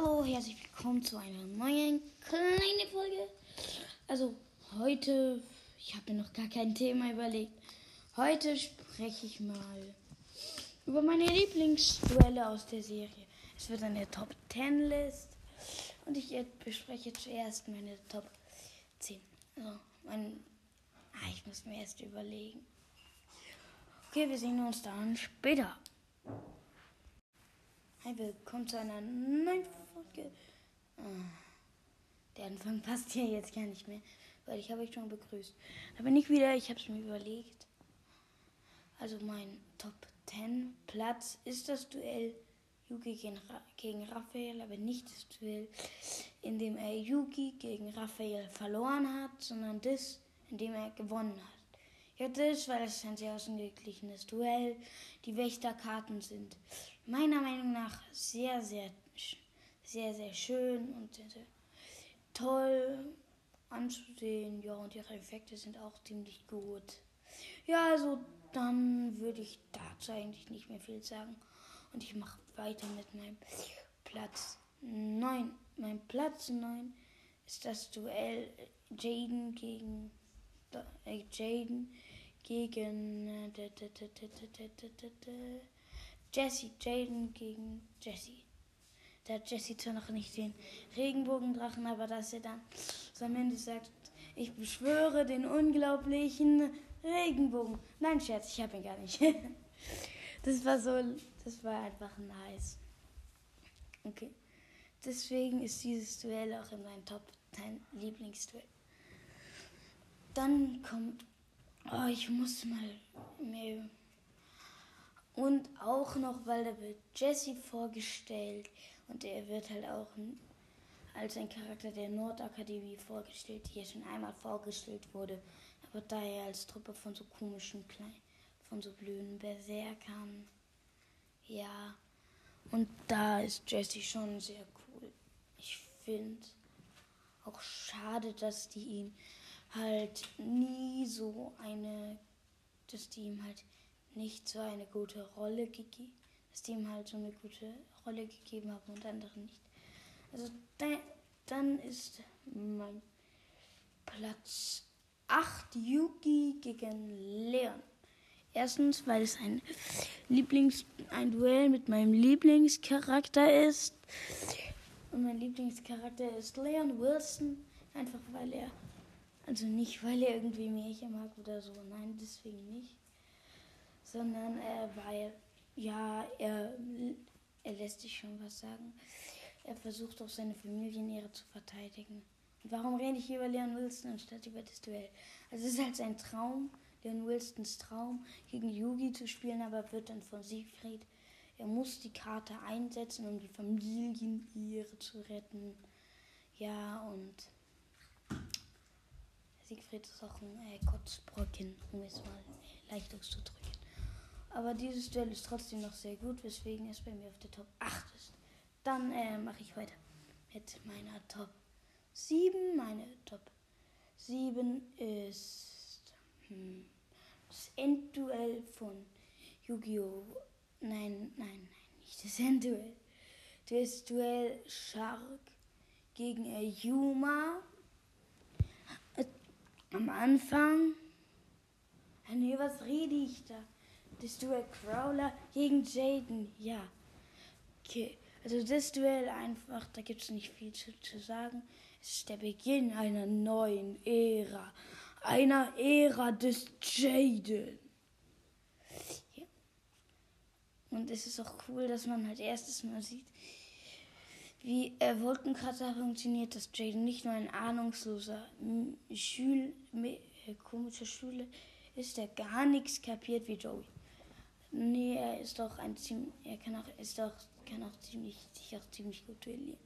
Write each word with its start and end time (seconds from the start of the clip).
Hallo, 0.00 0.24
herzlich 0.24 0.56
willkommen 0.62 1.02
zu 1.02 1.16
einer 1.16 1.42
neuen 1.42 2.00
kleinen 2.20 2.88
Folge. 2.92 3.28
Also 4.06 4.32
heute, 4.78 5.42
ich 5.76 5.92
habe 5.96 6.12
mir 6.12 6.22
noch 6.22 6.32
gar 6.32 6.46
kein 6.46 6.72
Thema 6.72 7.10
überlegt. 7.10 7.50
Heute 8.16 8.56
spreche 8.56 9.26
ich 9.26 9.40
mal 9.40 9.96
über 10.86 11.02
meine 11.02 11.26
Lieblingsduelle 11.26 12.48
aus 12.48 12.64
der 12.66 12.84
Serie. 12.84 13.26
Es 13.56 13.70
wird 13.70 13.82
eine 13.82 14.08
Top 14.08 14.28
10 14.52 14.88
List 14.88 15.30
und 16.04 16.16
ich 16.16 16.32
bespreche 16.64 17.12
zuerst 17.12 17.66
meine 17.66 17.98
Top 18.08 18.30
10. 19.00 19.20
Also 19.56 19.80
mein, 20.04 20.44
ah, 21.12 21.28
ich 21.32 21.44
muss 21.44 21.64
mir 21.64 21.80
erst 21.80 22.00
überlegen. 22.02 22.64
Okay, 24.10 24.28
wir 24.28 24.38
sehen 24.38 24.64
uns 24.64 24.80
dann 24.80 25.16
später. 25.16 25.76
Hi, 28.04 28.16
willkommen 28.16 28.66
zu 28.66 28.78
einer 28.78 29.00
neuen 29.00 29.64
Folge. 29.92 30.30
Ah, 30.98 31.02
der 32.36 32.46
Anfang 32.46 32.80
passt 32.86 33.12
ja 33.16 33.24
jetzt 33.24 33.52
gar 33.52 33.64
nicht 33.64 33.88
mehr, 33.88 34.00
weil 34.46 34.60
ich 34.60 34.70
habe 34.70 34.82
euch 34.82 34.94
schon 34.94 35.08
begrüßt. 35.08 35.52
Da 35.96 36.04
bin 36.04 36.14
ich 36.14 36.30
wieder, 36.30 36.54
ich 36.54 36.70
habe 36.70 36.78
es 36.78 36.88
mir 36.88 37.00
überlegt. 37.00 37.66
Also 39.00 39.18
mein 39.22 39.58
Top 39.78 39.94
10 40.26 40.76
Platz 40.86 41.38
ist 41.44 41.68
das 41.68 41.88
Duell 41.88 42.36
Yugi 42.88 43.16
gegen, 43.16 43.36
Ra 43.36 43.60
gegen 43.76 44.04
Raphael, 44.04 44.60
aber 44.60 44.76
nicht 44.76 45.10
das 45.10 45.26
Duell, 45.36 45.68
in 46.42 46.56
dem 46.60 46.76
er 46.76 46.96
Yugi 46.96 47.56
gegen 47.58 47.88
Raphael 47.90 48.48
verloren 48.50 49.22
hat, 49.22 49.42
sondern 49.42 49.80
das, 49.80 50.20
in 50.50 50.58
dem 50.58 50.72
er 50.72 50.90
gewonnen 50.90 51.34
hat. 51.34 51.57
Das, 52.18 52.68
weil 52.68 52.82
es 52.82 53.04
ein 53.04 53.16
sehr 53.16 53.34
ausgeglichenes 53.34 54.26
Duell. 54.26 54.76
Die 55.24 55.36
Wächterkarten 55.36 56.20
sind 56.20 56.56
meiner 57.06 57.40
Meinung 57.40 57.72
nach 57.72 58.02
sehr, 58.12 58.60
sehr, 58.60 58.90
sehr, 59.84 60.12
sehr 60.14 60.34
schön 60.34 60.92
und 60.94 61.14
sehr, 61.14 61.30
sehr 61.30 61.46
toll 62.34 63.14
anzusehen. 63.70 64.60
Ja, 64.62 64.74
und 64.74 64.96
ihre 64.96 65.14
Effekte 65.14 65.56
sind 65.56 65.78
auch 65.78 66.02
ziemlich 66.02 66.44
gut. 66.48 67.00
Ja, 67.66 67.92
also 67.92 68.18
dann 68.52 69.18
würde 69.20 69.40
ich 69.40 69.60
dazu 69.70 70.12
eigentlich 70.12 70.50
nicht 70.50 70.68
mehr 70.68 70.80
viel 70.80 71.02
sagen. 71.02 71.36
Und 71.92 72.02
ich 72.02 72.16
mache 72.16 72.38
weiter 72.56 72.86
mit 72.96 73.14
meinem 73.14 73.36
Platz 74.04 74.58
9. 74.80 75.52
Mein 75.76 76.00
Platz 76.08 76.48
9 76.48 76.92
ist 77.46 77.64
das 77.64 77.90
Duell 77.90 78.52
Jaden 78.90 79.54
gegen 79.54 80.10
äh, 81.04 81.22
Jaden 81.30 81.94
gegen 82.42 83.52
Jesse, 86.32 86.70
Jaden 86.80 87.32
gegen 87.34 87.88
Jesse. 88.00 88.32
Da 89.24 89.34
hat 89.34 89.50
Jesse 89.50 89.76
zwar 89.76 89.92
noch 89.92 90.08
nicht 90.10 90.36
den 90.36 90.54
Regenbogendrachen, 90.96 91.86
aber 91.86 92.06
dass 92.06 92.32
er 92.32 92.40
dann 92.40 92.60
so 93.12 93.24
am 93.26 93.36
Ende 93.36 93.56
sagt, 93.56 93.90
ich 94.36 94.52
beschwöre 94.52 95.26
den 95.26 95.44
unglaublichen 95.44 96.70
Regenbogen. 97.04 97.78
Nein, 98.00 98.20
Scherz, 98.20 98.52
ich 98.52 98.60
habe 98.60 98.76
ihn 98.76 98.82
gar 98.82 98.98
nicht. 98.98 99.20
Das 100.42 100.64
war 100.64 100.78
so, 100.78 101.02
das 101.44 101.62
war 101.64 101.82
einfach 101.82 102.16
nice. 102.16 102.78
Okay. 104.04 104.30
Deswegen 105.04 105.62
ist 105.62 105.82
dieses 105.84 106.20
Duell 106.20 106.54
auch 106.54 106.72
in 106.72 106.82
meinem 106.82 107.04
Top 107.04 107.22
10 107.52 107.80
Lieblingsduell. 107.92 108.64
Dann 110.34 110.80
kommt, 110.82 111.24
oh, 111.90 112.06
ich 112.08 112.28
muss 112.28 112.64
mal 112.64 113.46
mehr 113.50 113.88
und 115.38 115.68
auch 115.80 116.16
noch, 116.16 116.34
weil 116.46 116.64
da 116.64 116.80
wird 116.80 116.96
Jesse 117.14 117.54
vorgestellt 117.54 118.68
und 119.06 119.22
er 119.22 119.46
wird 119.46 119.70
halt 119.70 119.84
auch 119.84 120.08
als 121.14 121.36
ein 121.36 121.48
Charakter 121.48 121.92
der 121.92 122.08
Nordakademie 122.08 122.96
vorgestellt, 122.96 123.62
die 123.72 123.78
ja 123.78 123.84
schon 123.84 124.02
einmal 124.08 124.32
vorgestellt 124.42 125.02
wurde, 125.12 125.40
aber 125.90 126.00
da 126.02 126.20
er 126.20 126.46
als 126.46 126.66
Truppe 126.66 126.92
von 126.92 127.14
so 127.14 127.22
komischen 127.38 127.86
kleinen, 127.86 128.20
von 128.68 128.82
so 128.82 128.90
blöden 128.90 129.38
Berserkern. 129.38 130.48
Ja, 131.46 131.94
und 132.72 132.88
da 133.06 133.40
ist 133.40 133.70
Jesse 133.70 134.02
schon 134.02 134.40
sehr 134.40 134.66
cool. 134.88 135.12
Ich 135.56 135.78
finde 136.04 136.42
auch 137.44 137.60
schade, 137.60 138.32
dass 138.34 138.68
die 138.68 138.82
ihm 138.82 139.14
halt 139.74 140.22
nie 140.38 141.06
so 141.06 141.52
eine, 141.58 142.18
dass 142.90 143.08
die 143.10 143.22
ihm 143.22 143.42
halt 143.44 143.64
nicht 144.14 144.48
so 144.48 144.58
eine 144.60 144.86
gute 144.86 145.26
Rolle 145.34 145.66
gegeben, 145.66 146.12
dass 146.50 146.62
die 146.62 146.72
ihm 146.72 146.90
halt 146.90 147.08
so 147.08 147.16
eine 147.16 147.32
gute 147.32 147.74
Rolle 148.04 148.26
gegeben 148.26 148.70
haben 148.70 148.92
und 148.92 149.04
andere 149.04 149.38
nicht. 149.38 149.60
Also 150.32 150.48
da, 150.78 150.86
dann 151.46 151.78
ist 151.80 152.20
mein 152.46 153.02
Platz 154.06 154.84
8 155.28 155.76
Yuki 155.76 156.56
gegen 156.60 157.50
Leon. 157.50 157.82
Erstens, 158.54 159.06
weil 159.06 159.22
es 159.22 159.36
ein 159.38 159.60
Lieblings 160.28 160.84
ein 161.10 161.30
Duell 161.30 161.68
mit 161.68 161.88
meinem 161.88 162.12
Lieblingscharakter 162.12 163.66
ist. 163.68 163.94
Und 165.12 165.24
mein 165.24 165.38
Lieblingscharakter 165.38 166.36
ist 166.36 166.56
Leon 166.56 166.98
Wilson, 166.98 167.64
einfach 167.94 168.20
weil 168.32 168.52
er 168.52 168.70
also 169.48 169.66
nicht 169.66 170.04
weil 170.04 170.22
er 170.22 170.36
irgendwie 170.36 170.68
Märchen 170.68 171.12
mag 171.12 171.30
oder 171.38 171.60
so, 171.60 171.72
nein, 171.90 172.16
deswegen 172.20 172.64
nicht 172.70 172.94
sondern 174.12 174.58
äh, 174.58 174.88
weil, 174.94 175.32
ja, 175.76 176.26
er, 176.38 176.74
er 177.62 177.72
lässt 177.72 178.00
sich 178.00 178.16
schon 178.16 178.42
was 178.42 178.60
sagen. 178.60 178.94
Er 179.64 179.76
versucht 179.76 180.22
auch 180.22 180.28
seine 180.28 180.54
Familienehre 180.54 181.30
zu 181.30 181.44
verteidigen. 181.52 182.22
Warum 182.64 182.96
rede 182.96 183.18
ich 183.18 183.30
über 183.30 183.48
Leon 183.48 183.76
Wilson 183.76 184.12
anstatt 184.12 184.46
über 184.46 184.62
das 184.62 184.80
Duell? 184.80 185.08
Also 185.50 185.66
es 185.66 185.74
ist 185.74 185.82
halt 185.82 185.96
sein 185.96 186.16
Traum, 186.16 186.70
Leon 187.02 187.26
Wilsons 187.26 187.78
Traum, 187.78 188.24
gegen 188.50 188.70
Yugi 188.70 189.12
zu 189.12 189.28
spielen, 189.28 189.62
aber 189.62 189.90
wird 189.92 190.08
dann 190.08 190.22
von 190.22 190.42
Siegfried. 190.42 191.02
Er 191.58 191.66
muss 191.66 192.00
die 192.00 192.12
Karte 192.12 192.54
einsetzen, 192.66 193.26
um 193.26 193.38
die 193.38 193.48
Familienehre 193.48 194.98
zu 194.98 195.20
retten. 195.20 195.74
Ja, 196.56 197.00
und 197.02 197.34
Siegfried 199.68 200.06
ist 200.06 200.24
auch 200.24 200.40
ein 200.40 200.58
äh, 200.66 200.78
Kotzbrocken, 200.86 201.76
um 201.92 202.00
es 202.00 202.24
mal 202.24 202.42
leicht 202.90 203.14
auszudrücken. 203.14 203.72
Aber 204.48 204.72
dieses 204.72 205.10
Duell 205.10 205.30
ist 205.30 205.44
trotzdem 205.44 205.82
noch 205.82 205.92
sehr 205.92 206.16
gut, 206.16 206.42
weswegen 206.42 206.88
es 206.88 207.00
bei 207.00 207.10
mir 207.10 207.28
auf 207.28 207.38
der 207.38 207.50
Top 207.50 207.66
8 207.78 208.14
ist. 208.14 208.32
Dann 208.82 209.12
äh, 209.12 209.36
mache 209.36 209.60
ich 209.60 209.76
weiter 209.76 209.92
mit 210.54 210.80
meiner 210.86 211.20
Top 211.28 211.50
7. 212.14 212.76
Meine 212.78 213.04
Top 213.26 213.42
7 214.16 214.80
ist 214.96 216.14
hm, 216.48 216.86
das 217.48 217.70
Endduell 217.76 218.62
von 218.62 219.04
Yu-Gi-Oh! 219.66 220.24
Nein, 220.80 221.34
nein, 221.36 221.46
nein, 221.46 222.00
nicht 222.00 222.24
das 222.24 222.38
Endduell. 222.38 222.96
Das 223.68 224.02
Duell 224.06 224.62
Shark 224.66 225.40
gegen 226.14 226.46
Yuma. 226.46 227.60
Am 229.92 230.08
Anfang. 230.10 230.94
Nee, 232.34 232.58
was 232.58 232.82
rede 232.82 233.14
ich 233.14 233.44
da? 233.46 233.56
Das 234.20 234.36
Duell 234.36 234.64
Crawler 234.82 235.32
gegen 235.54 235.82
Jaden, 235.82 236.52
ja. 236.58 236.80
Okay, 237.84 238.18
also 238.44 238.62
das 238.62 238.92
Duell 238.92 239.28
einfach, 239.28 239.86
da 239.94 240.02
gibt 240.02 240.20
es 240.22 240.30
nicht 240.30 240.50
viel 240.50 240.72
zu, 240.72 240.92
zu 241.00 241.18
sagen. 241.18 241.62
Es 242.02 242.18
ist 242.18 242.28
der 242.28 242.36
Beginn 242.36 242.92
einer 242.92 243.26
neuen 243.26 244.04
Ära. 244.04 244.72
Einer 245.22 245.72
Ära 245.78 246.32
des 246.32 246.66
Jaden. 246.82 247.78
Ja. 249.36 249.44
Und 250.90 251.10
es 251.10 251.26
ist 251.26 251.40
auch 251.40 251.54
cool, 251.68 251.88
dass 251.88 252.06
man 252.06 252.26
halt 252.26 252.40
erstes 252.40 252.82
Mal 252.82 253.02
sieht, 253.02 253.26
wie 254.62 254.94
äh, 254.98 255.20
Wolkenkrater 255.20 255.94
funktioniert, 255.94 256.54
dass 256.54 256.68
Jaden 256.74 257.04
nicht 257.04 257.24
nur 257.24 257.34
ein 257.34 257.50
ahnungsloser 257.50 258.44
Schül, 259.12 259.72
äh, 259.94 260.54
komischer 260.64 261.06
Schüler 261.06 261.46
ist, 261.94 262.16
der 262.16 262.28
gar 262.28 262.66
nichts 262.66 263.00
kapiert 263.00 263.48
wie 263.48 263.54
Joey. 263.54 263.84
Nee, 264.70 265.16
er 265.16 265.40
ist 265.40 265.58
doch 265.58 265.78
ein 265.78 265.96
ziemlich, 265.96 266.32
er 266.44 266.58
kann 266.58 266.76
auch, 266.76 266.84
ist 266.98 267.18
doch, 267.18 267.32
kann 267.64 267.82
auch 267.82 267.98
ziemlich, 268.00 268.36
sich 268.52 268.76
auch 268.76 268.90
ziemlich 268.90 269.26
gut 269.26 269.44
duellieren. 269.44 269.78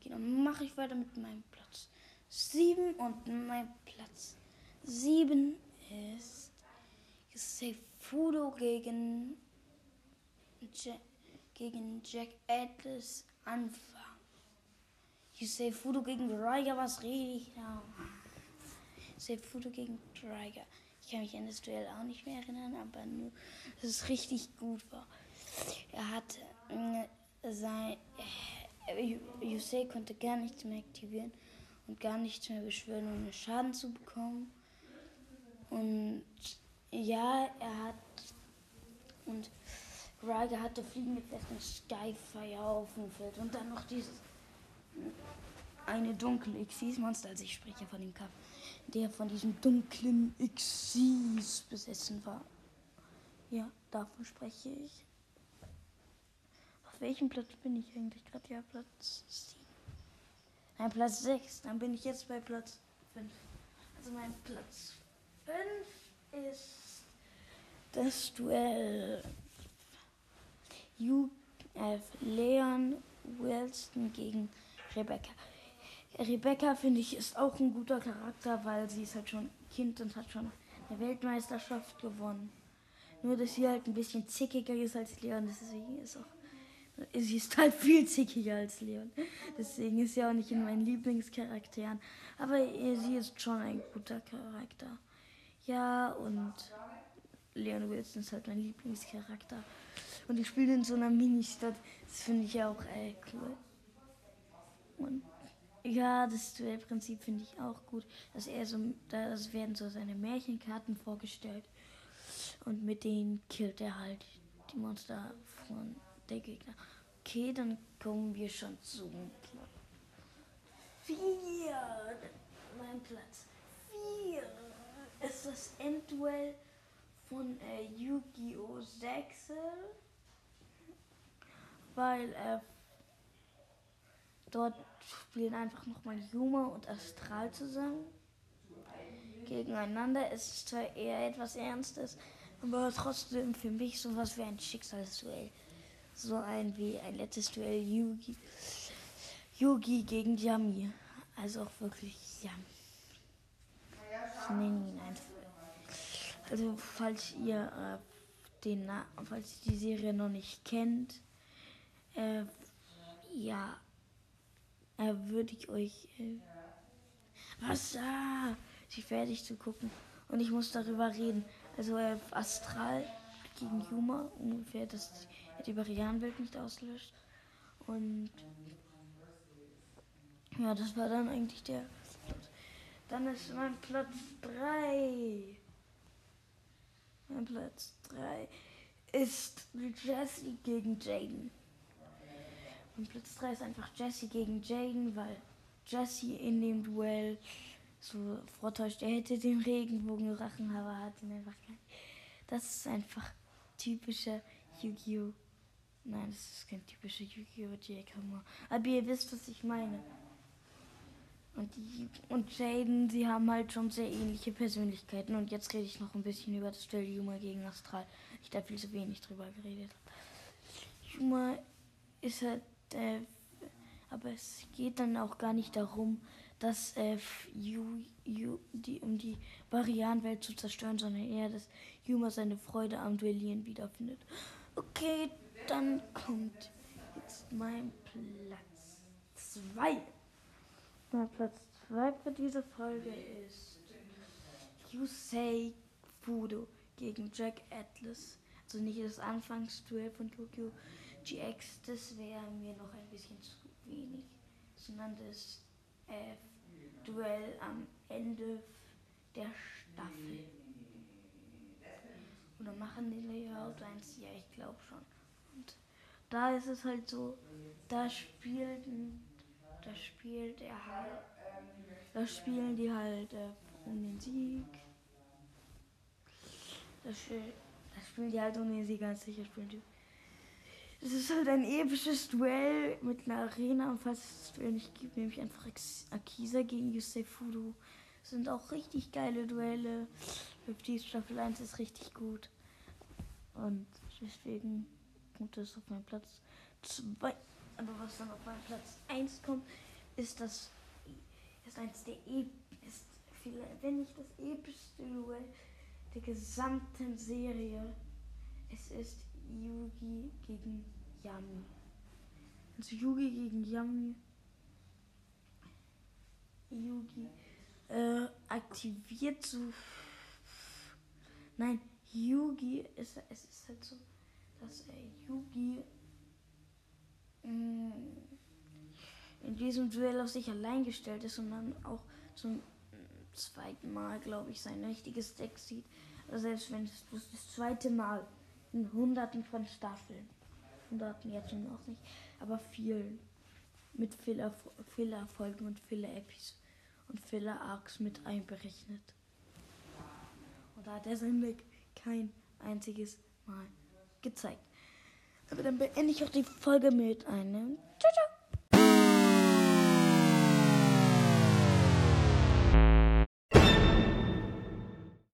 Okay, 0.00 0.14
mache 0.16 0.64
ich 0.64 0.76
weiter 0.76 0.94
mit 0.94 1.16
meinem 1.16 1.42
Platz 1.50 1.88
7 2.28 2.94
und 2.94 3.26
mein 3.46 3.68
Platz 3.84 4.36
7 4.84 5.54
ist 6.16 6.52
Seifudo 7.34 8.50
gegen, 8.50 9.36
Jack, 10.74 11.00
gegen 11.54 12.02
Jack 12.04 12.28
Atlas 12.46 13.24
Anfang. 13.44 14.07
Seifudo 15.46 16.02
gegen 16.02 16.30
Ryger, 16.32 16.76
was 16.76 17.02
rede 17.02 17.36
ich 17.36 17.52
da? 17.54 17.82
Seifudo 19.16 19.70
gegen 19.70 19.98
Ryger. 20.22 20.66
Ich 21.00 21.10
kann 21.10 21.20
mich 21.20 21.34
an 21.36 21.46
das 21.46 21.60
Duell 21.60 21.86
auch 21.98 22.04
nicht 22.04 22.26
mehr 22.26 22.40
erinnern, 22.42 22.74
aber 22.76 23.06
nur, 23.06 23.30
dass 23.80 23.90
es 23.90 24.08
richtig 24.08 24.56
gut 24.58 24.80
war. 24.90 25.06
Er 25.92 26.10
hat 26.10 26.38
äh, 26.68 27.52
sein, 27.52 27.96
äh, 28.88 29.18
Yusei 29.40 29.84
konnte 29.86 30.14
gar 30.14 30.36
nichts 30.36 30.64
mehr 30.64 30.78
aktivieren 30.78 31.32
und 31.86 31.98
gar 32.00 32.18
nichts 32.18 32.48
mehr 32.48 32.60
beschwören, 32.62 33.06
ohne 33.06 33.32
Schaden 33.32 33.72
zu 33.72 33.90
bekommen. 33.90 34.52
Und 35.70 36.24
ja, 36.90 37.48
er 37.58 37.84
hat. 37.84 37.94
Und 39.26 39.50
Ryger 40.22 40.60
hatte 40.62 40.82
fliegende 40.82 41.22
festen 41.22 41.60
Skyfire 41.60 42.60
auf 42.60 42.92
dem 42.94 43.10
Feld 43.10 43.38
und 43.38 43.54
dann 43.54 43.68
noch 43.68 43.84
dieses 43.86 44.10
eine 45.98 46.14
dunkle 46.14 46.64
Xyz-Monster, 46.64 47.30
also 47.30 47.44
ich 47.44 47.54
spreche 47.54 47.86
von 47.86 48.00
dem 48.00 48.14
Kampf, 48.14 48.32
der 48.88 49.10
von 49.10 49.28
diesem 49.28 49.60
dunklen 49.60 50.34
Xyz 50.54 51.60
besessen 51.68 52.24
war. 52.24 52.44
Ja, 53.50 53.70
davon 53.90 54.24
spreche 54.24 54.70
ich. 54.70 55.04
Auf 56.86 57.00
welchem 57.00 57.28
Platz 57.28 57.48
bin 57.62 57.76
ich 57.76 57.86
eigentlich 57.96 58.24
gerade? 58.24 58.44
Ja, 58.48 58.62
Platz 58.70 59.24
7. 59.28 59.58
Nein, 60.78 60.90
Platz 60.90 61.22
6. 61.22 61.62
Dann 61.62 61.78
bin 61.78 61.94
ich 61.94 62.04
jetzt 62.04 62.28
bei 62.28 62.40
Platz 62.40 62.78
5. 63.14 63.26
Also 63.96 64.10
mein 64.12 64.34
Platz 64.44 64.94
5 65.44 66.50
ist 66.50 67.02
das 67.92 68.32
Duell 68.34 69.22
UF 71.00 71.30
äh, 71.74 71.98
Leon 72.20 72.96
Wilson 73.38 74.12
gegen 74.12 74.48
Rebecca. 74.94 75.30
Rebecca 76.18 76.74
finde 76.74 77.00
ich 77.00 77.16
ist 77.16 77.36
auch 77.36 77.58
ein 77.60 77.72
guter 77.72 78.00
Charakter, 78.00 78.64
weil 78.64 78.90
sie 78.90 79.04
ist 79.04 79.14
halt 79.14 79.28
schon 79.28 79.50
Kind 79.70 80.00
und 80.00 80.16
hat 80.16 80.30
schon 80.30 80.50
eine 80.88 80.98
Weltmeisterschaft 80.98 82.00
gewonnen. 82.00 82.50
Nur, 83.22 83.36
dass 83.36 83.54
sie 83.54 83.66
halt 83.66 83.86
ein 83.86 83.94
bisschen 83.94 84.26
zickiger 84.28 84.74
ist 84.74 84.96
als 84.96 85.20
Leon. 85.22 85.46
Deswegen 85.46 85.98
ist 86.02 86.16
auch. 86.16 86.24
Sie 87.14 87.36
ist 87.36 87.56
halt 87.56 87.74
viel 87.74 88.06
zickiger 88.06 88.56
als 88.56 88.80
Leon. 88.80 89.10
Deswegen 89.56 89.98
ist 89.98 90.14
sie 90.14 90.24
auch 90.24 90.32
nicht 90.32 90.50
in 90.50 90.64
meinen 90.64 90.84
Lieblingscharakteren. 90.84 92.00
Aber 92.38 92.56
sie 92.56 93.16
ist 93.16 93.40
schon 93.40 93.58
ein 93.60 93.82
guter 93.92 94.20
Charakter. 94.20 94.98
Ja, 95.66 96.10
und 96.12 96.52
Leon 97.54 97.88
Wilson 97.90 98.22
ist 98.22 98.32
halt 98.32 98.48
mein 98.48 98.58
Lieblingscharakter. 98.58 99.62
Und 100.26 100.40
ich 100.40 100.48
spiele 100.48 100.74
in 100.74 100.82
so 100.82 100.94
einer 100.94 101.10
Ministadt. 101.10 101.74
Das 102.06 102.22
finde 102.22 102.44
ich 102.44 102.54
ja 102.54 102.68
auch 102.68 102.82
ey, 102.96 103.14
cool. 103.32 103.56
Und 104.98 105.22
ja, 105.88 106.26
das 106.26 106.54
Duellprinzip 106.54 107.22
finde 107.22 107.44
ich 107.44 107.60
auch 107.60 107.84
gut. 107.86 108.04
Dass 108.34 108.46
er 108.46 108.66
so, 108.66 108.78
das 109.08 109.52
werden 109.52 109.74
so 109.74 109.88
seine 109.88 110.14
Märchenkarten 110.14 110.96
vorgestellt. 110.96 111.64
Und 112.64 112.84
mit 112.84 113.04
denen 113.04 113.42
killt 113.48 113.80
er 113.80 113.98
halt 113.98 114.24
die 114.72 114.76
Monster 114.76 115.32
von 115.66 115.96
der 116.28 116.40
Gegner. 116.40 116.74
Okay, 117.20 117.52
dann 117.52 117.78
kommen 118.02 118.34
wir 118.34 118.48
schon 118.48 118.80
zu 118.82 119.08
Platz 119.42 119.68
4. 121.04 121.16
Mein 122.78 123.00
Platz 123.00 123.46
4 124.30 124.42
ist 125.28 125.46
das 125.46 125.72
Endduell 125.78 126.54
von 127.28 127.58
äh, 127.60 127.84
Yu-Gi-Oh! 127.96 128.80
6. 128.80 129.52
Weil 131.94 132.32
äh, 132.32 132.58
dort 134.50 134.74
spielen 135.08 135.54
einfach 135.54 135.86
nochmal 135.86 136.18
Yuma 136.32 136.66
und 136.66 136.88
Astral 136.88 137.50
zusammen 137.52 138.04
gegeneinander. 139.46 140.30
Es 140.32 140.48
ist 140.48 140.68
zwar 140.68 140.94
eher 140.94 141.28
etwas 141.28 141.56
Ernstes, 141.56 142.18
aber 142.62 142.92
trotzdem 142.94 143.54
für 143.54 143.70
mich 143.70 144.00
sowas 144.00 144.36
wie 144.36 144.42
ein 144.42 144.58
Schicksalsduell. 144.58 145.50
So 146.14 146.36
ein 146.36 146.76
wie 146.76 146.98
ein 146.98 147.16
letztes 147.16 147.50
Duell 147.52 147.80
Yugi. 147.80 148.36
Yugi 149.56 150.02
gegen 150.02 150.36
Yami. 150.36 150.90
Also 151.36 151.62
auch 151.62 151.80
wirklich 151.80 152.16
Yami. 152.42 152.64
Ich 154.42 154.50
nenne 154.50 154.88
ihn 154.90 155.00
einfach. 155.00 155.24
Also 156.50 156.74
falls 156.76 157.34
ihr 157.44 158.00
äh, 158.00 158.64
den 158.64 158.90
falls 159.24 159.60
ihr 159.64 159.72
die 159.72 159.78
Serie 159.78 160.12
noch 160.12 160.28
nicht 160.28 160.64
kennt, 160.64 161.14
äh, 162.14 162.42
ja, 163.34 163.76
äh, 164.98 165.14
würde 165.28 165.54
ich 165.54 165.68
euch 165.68 166.08
äh, 166.18 166.38
was 167.60 167.96
ah, 167.96 168.54
sie 168.88 169.02
fertig 169.02 169.44
zu 169.44 169.56
gucken 169.56 169.90
und 170.28 170.40
ich 170.40 170.50
muss 170.50 170.72
darüber 170.72 171.08
reden. 171.08 171.44
Also 171.76 171.96
äh, 171.96 172.16
Astral 172.30 173.04
gegen 173.58 173.80
Yuma, 173.90 174.30
ungefähr, 174.38 174.86
dass 174.86 175.26
die 175.66 175.76
Varianwelt 175.76 176.38
nicht 176.38 176.56
auslöscht. 176.56 177.12
Und 177.86 178.30
ja, 180.58 180.74
das 180.74 180.96
war 180.96 181.08
dann 181.08 181.28
eigentlich 181.28 181.62
der. 181.62 181.84
Dann 183.08 183.26
ist 183.28 183.54
mein 183.54 183.76
Platz 183.80 184.14
3. 184.42 185.56
Mein 187.28 187.44
Platz 187.44 187.94
3 188.10 188.48
ist 189.12 189.66
Jesse 190.04 190.52
gegen 190.62 190.98
Jaden. 191.00 191.50
Mein 192.98 193.06
Platz 193.06 193.36
3 193.36 193.52
ist 193.52 193.62
einfach 193.62 193.88
Jesse 193.94 194.26
gegen 194.26 194.60
Jaden, 194.60 195.14
weil 195.14 195.36
Jesse 195.86 196.32
in 196.32 196.60
dem 196.60 196.82
Duell 196.82 197.38
so 198.00 198.38
vortäuscht, 198.60 199.02
er 199.02 199.10
hätte 199.10 199.38
den 199.38 199.60
Regenbogenrachen, 199.60 200.74
aber 200.74 200.98
hat 200.98 201.22
ihn 201.22 201.30
einfach 201.30 201.54
nicht. 201.68 201.80
Das 202.48 202.64
ist 202.64 202.88
einfach 202.88 203.30
typischer 203.76 204.40
Yu-Gi-Oh! 204.82 205.32
Nein, 206.06 206.26
das 206.26 206.38
ist 206.38 206.68
kein 206.68 206.84
typischer 206.86 207.22
Yu-Gi-Oh! 207.22 207.74
JK 207.74 208.14
Aber 208.68 208.86
ihr 208.88 209.06
wisst, 209.06 209.32
was 209.32 209.46
ich 209.46 209.62
meine. 209.62 210.00
Und, 211.54 211.70
die, 211.76 212.08
und 212.28 212.58
Jaden, 212.58 213.08
sie 213.08 213.28
haben 213.28 213.48
halt 213.48 213.72
schon 213.72 213.92
sehr 213.92 214.10
ähnliche 214.10 214.50
Persönlichkeiten. 214.50 215.36
Und 215.36 215.52
jetzt 215.52 215.72
rede 215.72 215.84
ich 215.84 216.00
noch 216.00 216.16
ein 216.16 216.22
bisschen 216.22 216.58
über 216.58 216.68
das 216.68 216.88
Duell 216.88 217.08
Yuma 217.08 217.36
gegen 217.36 217.64
Astral. 217.64 218.06
Ich 218.42 218.50
da 218.50 218.60
viel 218.60 218.76
zu 218.76 218.92
wenig 218.92 219.20
drüber 219.20 219.48
geredet. 219.52 219.94
Yuma 221.14 221.56
ist 222.20 222.42
halt, 222.42 222.62
äh, 222.94 223.20
aber 224.10 224.30
es 224.30 224.62
geht 224.76 224.98
dann 224.98 225.16
auch 225.16 225.38
gar 225.38 225.52
nicht 225.52 225.76
darum, 225.76 226.20
dass 226.58 226.96
äh, 226.96 227.18
Yu, 227.54 228.02
Yu, 228.24 228.58
die, 228.72 229.00
um 229.00 229.18
die 229.18 229.36
Varianwelt 229.70 230.42
zu 230.42 230.54
zerstören, 230.54 230.98
sondern 230.98 231.22
eher, 231.22 231.48
dass 231.48 231.68
Yuma 232.04 232.30
seine 232.30 232.56
Freude 232.56 232.98
am 232.98 233.16
Duellieren 233.16 233.64
wiederfindet. 233.64 234.18
Okay, 234.74 235.30
dann 235.66 236.00
kommt 236.14 236.70
jetzt 237.16 237.50
mein 237.52 237.92
Platz 238.04 239.02
2. 239.74 240.00
Mein 241.12 241.28
Platz 241.30 241.60
2 241.88 242.12
für 242.12 242.32
diese 242.32 242.62
Folge 242.62 243.10
ist 243.46 243.78
Yusei 244.90 245.72
Fudo 246.22 246.66
gegen 246.96 247.30
Jack 247.32 247.60
Atlas. 247.70 248.38
Also 248.64 248.78
nicht 248.78 249.02
das 249.02 249.18
Anfangsduell 249.18 250.10
von 250.10 250.30
Tokyo 250.30 250.70
GX, 251.28 251.82
das 251.86 252.16
wäre 252.16 252.50
mir 252.52 252.74
noch 252.76 252.92
ein 252.94 253.06
bisschen 253.10 253.40
zu 253.42 253.56
wenig, 253.84 254.24
sondern 254.74 255.14
das 255.18 255.60
äh, 256.06 256.36
Duell 257.04 257.58
am 257.60 257.86
Ende 258.08 258.62
der 259.34 259.50
Staffel. 259.52 260.44
Oder 262.60 262.72
machen 262.72 263.10
die 263.10 263.20
Layout 263.20 263.82
eins? 263.82 264.18
Ja, 264.18 264.28
ich 264.34 264.50
glaube 264.52 264.78
schon. 264.88 264.98
Und 265.54 265.76
da 266.30 266.56
ist 266.56 266.66
es 266.66 266.84
halt 266.84 267.08
so, 267.08 267.36
da 267.88 268.08
spielt, 268.08 268.86
da 269.84 269.94
spielt 269.94 270.60
er 270.62 270.86
halt, 270.86 271.20
da 272.14 272.26
spielen 272.26 272.74
die 272.74 272.90
halt 272.90 273.32
äh, 273.34 273.50
um 273.84 274.02
den 274.02 274.18
Sieg. 274.18 274.64
Da, 277.04 277.10
da 277.10 278.00
spielen 278.06 278.30
die 278.30 278.40
halt 278.40 278.56
um 278.56 278.70
den 278.70 278.86
Sieg 278.86 279.00
ganz 279.00 279.24
sicher 279.24 279.44
spielen 279.44 279.68
die 279.68 279.82
es 281.00 281.12
ist 281.12 281.30
halt 281.30 281.48
ein 281.48 281.64
episches 281.64 282.28
Duell 282.28 282.98
mit 283.02 283.26
einer 283.26 283.42
Arena 283.42 283.90
und 283.90 284.02
falls 284.02 284.18
es 284.18 284.38
das 284.38 284.52
Duell 284.54 284.72
nicht 284.72 284.94
gibt, 284.98 285.16
nehme 285.16 285.30
ich 285.30 285.40
einfach 285.40 285.64
Akisa 286.10 286.62
gegen 286.62 286.92
Yusei 286.92 287.24
Fudo. 287.24 287.74
Das 288.22 288.30
sind 288.30 288.48
auch 288.48 288.70
richtig 288.72 289.12
geile 289.12 289.46
Duelle. 289.46 290.06
Die 290.86 290.98
Staffel 290.98 291.38
1 291.38 291.60
ist 291.60 291.78
richtig 291.78 292.12
gut. 292.12 292.50
Und 293.54 293.86
deswegen 294.20 294.86
kommt 295.36 295.56
es 295.56 295.76
auf 295.76 295.88
meinen 295.88 296.04
Platz 296.04 296.40
2. 296.82 297.34
Aber 297.76 297.98
was 298.00 298.18
dann 298.18 298.30
auf 298.30 298.44
meinen 298.44 298.62
Platz 298.66 298.98
1 299.08 299.42
kommt, 299.42 299.64
ist 300.16 300.40
das 300.40 300.70
ist 301.66 301.78
eins 301.78 302.04
der 302.04 302.14
e 302.26 302.46
ist 302.86 303.04
vielleicht, 303.42 303.82
wenn 303.82 304.00
nicht 304.00 304.16
das 304.16 304.26
epischste 304.38 305.02
Duell 305.04 305.44
der 306.14 306.22
gesamten 306.22 307.16
Serie. 307.18 307.94
Es 308.70 308.90
ist 308.90 309.27
Yugi 309.50 310.30
gegen 310.46 310.84
Yami. 311.22 311.64
Also 312.76 312.96
Yugi 312.96 313.30
gegen 313.30 313.64
Yami. 313.64 314.14
Yugi 316.70 317.28
äh, 317.88 318.26
aktiviert 318.48 319.44
so. 319.44 319.58
Nein, 321.56 321.80
Yugi 322.12 322.86
ist 322.96 323.18
es 323.30 323.44
ist 323.44 323.68
halt 323.68 323.84
so, 323.84 323.96
dass 324.60 324.86
äh, 324.88 325.08
Yugi 325.26 325.82
mh, 327.42 327.50
mm, 327.50 327.92
in 329.42 329.56
diesem 329.56 329.90
Duell 329.90 330.20
auf 330.20 330.28
sich 330.28 330.48
allein 330.50 330.84
gestellt 330.84 331.24
ist 331.24 331.38
und 331.38 331.50
dann 331.50 331.74
auch 331.84 332.02
zum 332.34 332.62
zweiten 333.32 333.92
Mal, 333.92 334.20
glaube 334.20 334.50
ich, 334.50 334.60
sein 334.60 334.84
richtiges 334.84 335.34
Deck 335.34 335.58
sieht. 335.58 335.84
Also 336.28 336.42
selbst 336.42 336.70
wenn 336.70 336.84
es 336.84 337.02
bloß 337.02 337.30
das 337.30 337.54
zweite 337.54 337.90
Mal 337.90 338.26
in 338.72 338.92
hunderten 338.92 339.44
von 339.44 339.66
Staffeln. 339.66 340.28
Hunderten 340.90 341.32
jetzt 341.32 341.50
schon 341.50 341.64
noch 341.64 341.86
nicht, 341.86 342.00
aber 342.40 342.58
vielen. 342.58 343.18
Mit 343.94 344.14
Filler-Folgen 344.14 345.66
und 345.66 345.80
Filler-Episoden 345.80 346.62
und 347.08 347.20
Filler-Arcs 347.20 347.98
mit 347.98 348.24
einberechnet. 348.24 349.02
Und 350.76 350.86
da 350.86 350.94
hat 350.94 351.06
er 351.06 351.16
sein 351.16 351.40
Deck 351.40 351.64
kein 351.96 352.32
einziges 352.60 353.18
Mal 353.46 353.66
gezeigt. 354.22 354.62
Aber 355.50 355.62
dann 355.62 355.78
beende 355.78 356.12
ich 356.12 356.22
auch 356.22 356.28
die 356.28 356.44
Folge 356.44 356.90
mit 356.90 357.26
einem 357.26 357.76
ciao. 357.98 358.37